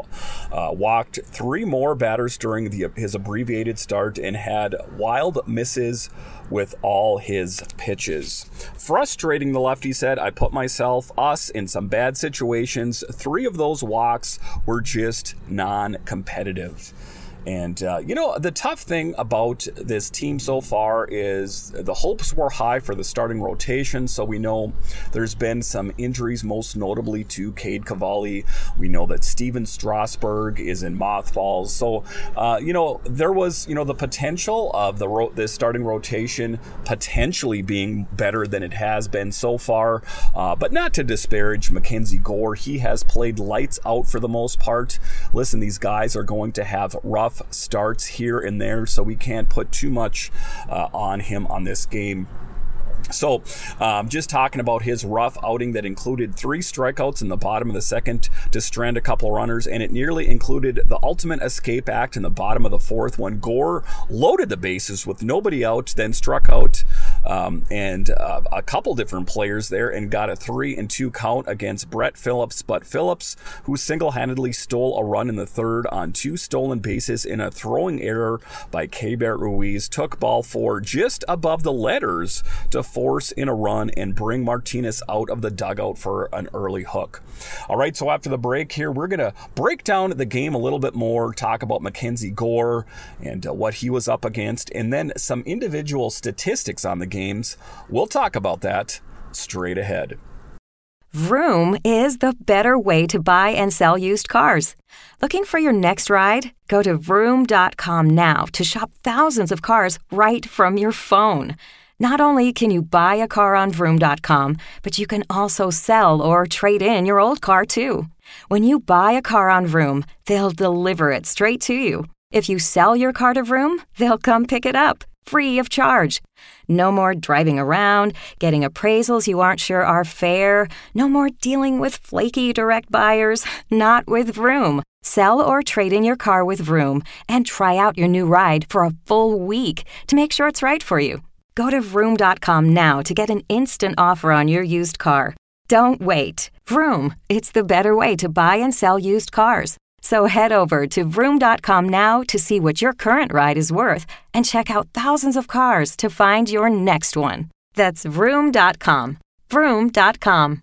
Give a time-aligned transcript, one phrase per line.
[0.52, 6.10] uh, walked three more batters during the, his abbreviated start, and had wild misses
[6.50, 8.46] with all his pitches.
[8.78, 13.04] Frustrating, the lefty said, I put myself, us, in some bad situations.
[13.12, 16.94] Three of those walks were just non competitive.
[17.46, 22.34] And, uh, you know, the tough thing about this team so far is the hopes
[22.34, 24.08] were high for the starting rotation.
[24.08, 24.74] So we know
[25.12, 28.46] there's been some injuries, most notably to Cade Cavalli.
[28.78, 31.74] We know that Stephen Strasburg is in mothballs.
[31.74, 32.04] So,
[32.38, 36.60] uh, you know, there was, you know, the potential of the ro- this starting rotation
[36.86, 40.02] potentially being better than it has been so far.
[40.34, 42.56] Uh, but not to disparage Mackenzie Gore.
[42.56, 45.00] He has played lights out for the most part.
[45.34, 49.50] Listen, these guys are going to have rough starts here and there, so we can't
[49.50, 50.32] put too much
[50.70, 52.28] uh, on him on this game.
[53.12, 53.44] So,
[53.80, 57.74] um, just talking about his rough outing that included three strikeouts in the bottom of
[57.74, 62.16] the second to strand a couple runners, and it nearly included the ultimate escape act
[62.16, 66.14] in the bottom of the fourth when Gore loaded the bases with nobody out, then
[66.14, 66.84] struck out
[67.26, 71.48] um, and uh, a couple different players there and got a three and two count
[71.48, 72.62] against Brett Phillips.
[72.62, 77.26] But Phillips, who single handedly stole a run in the third on two stolen bases
[77.26, 78.40] in a throwing error
[78.72, 83.90] by Keibert Ruiz, took ball four just above the letters to force in a run
[83.92, 87.22] and bring Martinez out of the dugout for an early hook.
[87.68, 90.58] All right, so after the break here, we're going to break down the game a
[90.58, 92.86] little bit more, talk about Mackenzie Gore
[93.22, 97.58] and uh, what he was up against, and then some individual statistics on the games.
[97.90, 99.00] We'll talk about that
[99.32, 100.18] straight ahead.
[101.12, 104.76] Vroom is the better way to buy and sell used cars.
[105.22, 106.52] Looking for your next ride?
[106.68, 111.56] Go to vroom.com now to shop thousands of cars right from your phone.
[112.00, 116.48] Not only can you buy a car on vroom.com, but you can also sell or
[116.48, 118.08] trade in your old car too.
[118.48, 122.06] When you buy a car on Vroom, they'll deliver it straight to you.
[122.32, 126.22] If you sell your car to Vroom, they'll come pick it up, free of charge.
[126.68, 130.68] No more driving around, getting appraisals you aren't sure are fair.
[130.94, 133.46] No more dealing with flaky direct buyers.
[133.72, 134.82] Not with Vroom.
[135.04, 138.84] Sell or trade in your car with Vroom and try out your new ride for
[138.84, 141.22] a full week to make sure it's right for you.
[141.56, 145.36] Go to vroom.com now to get an instant offer on your used car.
[145.68, 146.50] Don't wait.
[146.66, 149.78] Vroom, it's the better way to buy and sell used cars.
[150.04, 154.46] So head over to vroom.com now to see what your current ride is worth and
[154.46, 157.50] check out thousands of cars to find your next one.
[157.74, 159.18] That's vroom.com.
[159.50, 160.63] Vroom.com.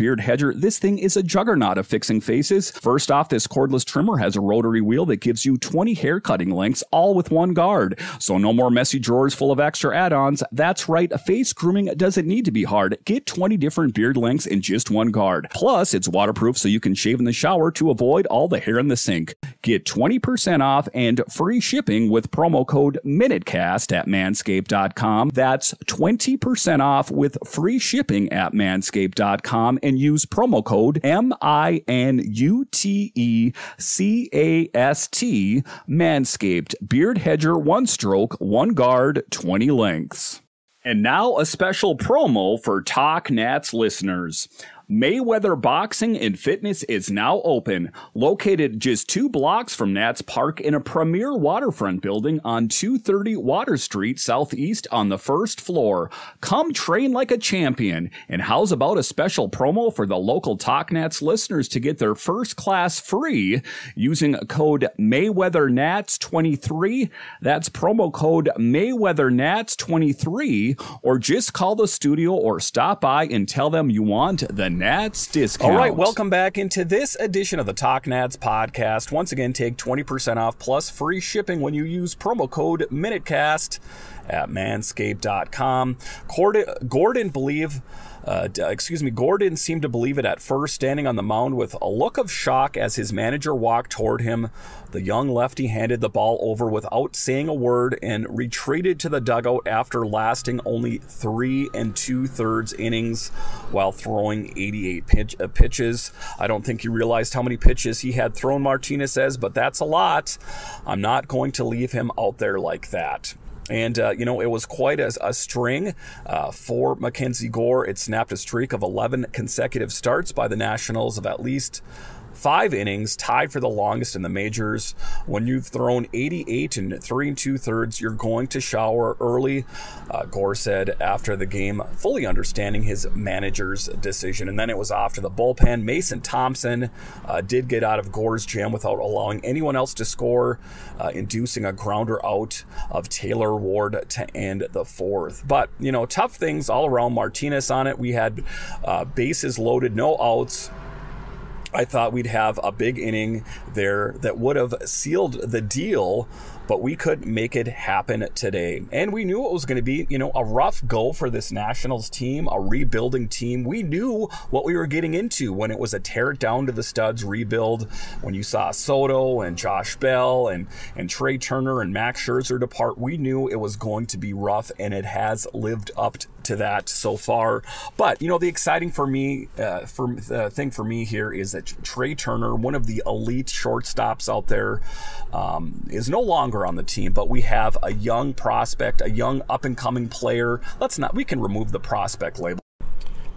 [0.01, 2.71] beard hedger, this thing is a juggernaut of fixing faces.
[2.71, 6.49] First off, this cordless trimmer has a rotary wheel that gives you 20 hair cutting
[6.49, 7.99] lengths, all with one guard.
[8.17, 10.41] So no more messy drawers full of extra add-ons.
[10.51, 12.97] That's right, face grooming doesn't need to be hard.
[13.05, 15.47] Get 20 different beard lengths in just one guard.
[15.51, 18.79] Plus, it's waterproof so you can shave in the shower to avoid all the hair
[18.79, 19.35] in the sink.
[19.61, 25.29] Get 20% off and free shipping with promo code MINUTECAST at manscaped.com.
[25.29, 32.21] That's 20% off with free shipping at manscaped.com and use promo code M I N
[32.23, 39.69] U T E C A S T Manscaped Beard Hedger one stroke, one guard, 20
[39.71, 40.41] lengths.
[40.83, 44.47] And now a special promo for Talk Nats listeners.
[44.91, 50.73] Mayweather Boxing and Fitness is now open, located just two blocks from Nats Park in
[50.73, 56.11] a premier waterfront building on 230 Water Street Southeast on the first floor.
[56.41, 58.11] Come train like a champion.
[58.27, 62.13] And how's about a special promo for the local Talk Nats listeners to get their
[62.13, 63.61] first class free
[63.95, 67.09] using code MayweatherNats23?
[67.41, 73.89] That's promo code MayweatherNats23, or just call the studio or stop by and tell them
[73.89, 75.73] you want the Nats discount.
[75.73, 79.11] All right, welcome back into this edition of the Talk Nats podcast.
[79.11, 83.77] Once again, take 20% off plus free shipping when you use promo code MINUTECAST
[84.27, 85.97] at manscaped.com.
[86.35, 87.81] Gordon, Gordon believe
[88.25, 91.55] uh, excuse me, Gore didn't seem to believe it at first, standing on the mound
[91.57, 94.49] with a look of shock as his manager walked toward him.
[94.91, 99.21] The young lefty handed the ball over without saying a word and retreated to the
[99.21, 103.29] dugout after lasting only three and two thirds innings
[103.71, 106.11] while throwing 88 pitch, uh, pitches.
[106.37, 109.79] I don't think he realized how many pitches he had thrown, Martinez says, but that's
[109.79, 110.37] a lot.
[110.85, 113.35] I'm not going to leave him out there like that.
[113.69, 115.93] And, uh, you know, it was quite a, a string
[116.25, 117.85] uh, for Mackenzie Gore.
[117.85, 121.81] It snapped a streak of 11 consecutive starts by the Nationals of at least
[122.41, 124.95] five innings, tied for the longest in the majors.
[125.27, 129.63] When you've thrown 88 and three and two thirds, you're going to shower early,
[130.09, 134.49] uh, Gore said after the game, fully understanding his manager's decision.
[134.49, 135.83] And then it was off to the bullpen.
[135.83, 136.89] Mason Thompson
[137.25, 140.57] uh, did get out of Gore's jam without allowing anyone else to score,
[140.99, 145.47] uh, inducing a grounder out of Taylor Ward to end the fourth.
[145.47, 147.13] But, you know, tough things all around.
[147.13, 147.99] Martinez on it.
[147.99, 148.43] We had
[148.83, 150.71] uh, bases loaded, no outs.
[151.73, 156.27] I thought we'd have a big inning there that would have sealed the deal
[156.71, 158.81] but we could make it happen today.
[158.93, 161.51] And we knew it was going to be, you know, a rough go for this
[161.51, 163.65] Nationals team, a rebuilding team.
[163.65, 166.71] We knew what we were getting into when it was a tear it down to
[166.71, 167.91] the studs rebuild.
[168.21, 172.97] When you saw Soto and Josh Bell and and Trea Turner and Max Scherzer depart,
[172.97, 176.89] we knew it was going to be rough, and it has lived up to that
[176.89, 177.63] so far.
[177.97, 181.51] But you know, the exciting for me, uh, for the thing for me here is
[181.53, 184.81] that Trea Turner, one of the elite shortstops out there,
[185.33, 187.13] um, is no longer on the team.
[187.13, 190.61] But we have a young prospect, a young up and coming player.
[190.79, 191.13] Let's not.
[191.13, 192.61] We can remove the prospect label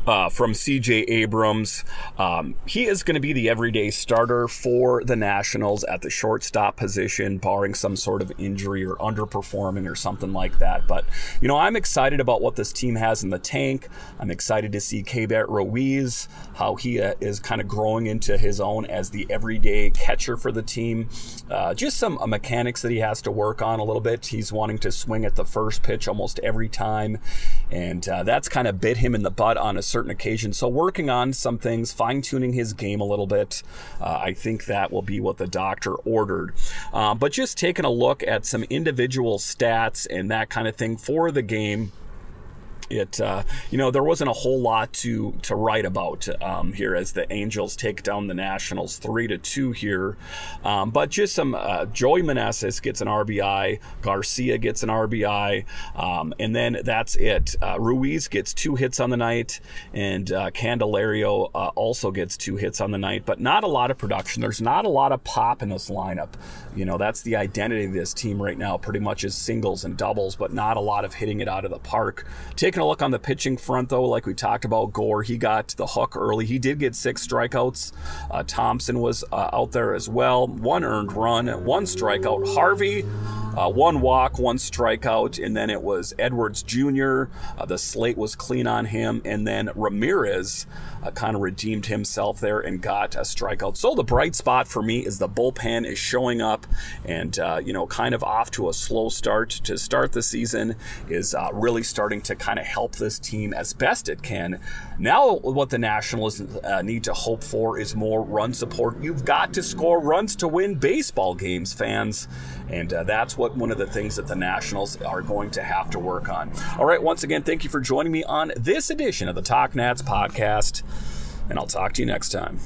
[0.06, 1.84] uh, from CJ Abrams.
[2.18, 6.76] Um, he is going to be the everyday starter for the Nationals at the shortstop
[6.76, 10.86] position, barring some sort of injury or underperforming or something like that.
[10.86, 11.04] But,
[11.40, 13.88] you know, I'm excited about what this team has in the tank.
[14.18, 18.60] I'm excited to see Keibert Ruiz, how he uh, is kind of growing into his
[18.60, 21.08] own as the everyday catcher for the team.
[21.50, 24.26] Uh, just some uh, mechanics that he has to work on a little bit.
[24.26, 27.18] He's wanting to swing at the first pitch almost every time,
[27.70, 30.58] and uh, that's kind of bit him in the butt on a certain occasions.
[30.58, 33.62] So working on some things, fine tuning his game a little bit.
[34.00, 36.52] Uh, I think that will be what the doctor ordered.
[36.92, 40.96] Uh, but just taking a look at some individual stats and that kind of thing
[40.96, 41.92] for the game
[42.90, 46.94] it uh, you know there wasn't a whole lot to to write about um, here
[46.94, 50.16] as the Angels take down the Nationals three to two here,
[50.62, 55.64] um, but just some uh, Joey Meneses gets an RBI, Garcia gets an RBI,
[55.96, 57.54] um, and then that's it.
[57.62, 59.60] Uh, Ruiz gets two hits on the night,
[59.92, 63.90] and uh, Candelario uh, also gets two hits on the night, but not a lot
[63.90, 64.42] of production.
[64.42, 66.30] There's not a lot of pop in this lineup.
[66.76, 68.76] You know that's the identity of this team right now.
[68.76, 71.70] Pretty much is singles and doubles, but not a lot of hitting it out of
[71.70, 72.26] the park.
[72.56, 75.38] Take Taking a look on the pitching front, though, like we talked about, Gore, he
[75.38, 76.44] got the hook early.
[76.44, 77.92] He did get six strikeouts.
[78.28, 80.48] Uh, Thompson was uh, out there as well.
[80.48, 82.52] One earned run, one strikeout.
[82.52, 83.04] Harvey
[83.56, 87.24] uh, one walk, one strikeout, and then it was Edwards Jr.
[87.56, 90.66] Uh, the slate was clean on him, and then Ramirez
[91.02, 93.76] uh, kind of redeemed himself there and got a strikeout.
[93.76, 96.66] So the bright spot for me is the bullpen is showing up,
[97.04, 100.74] and uh, you know, kind of off to a slow start to start the season
[101.08, 104.60] is really starting to kind of help this team as best it can.
[104.98, 109.00] Now, what the Nationals uh, need to hope for is more run support.
[109.00, 112.26] You've got to score runs to win baseball games, fans,
[112.68, 115.90] and that's what what one of the things that the Nationals are going to have
[115.90, 116.50] to work on.
[116.78, 119.74] All right, once again, thank you for joining me on this edition of the Talk
[119.74, 120.82] Nats podcast,
[121.50, 122.58] and I'll talk to you next time.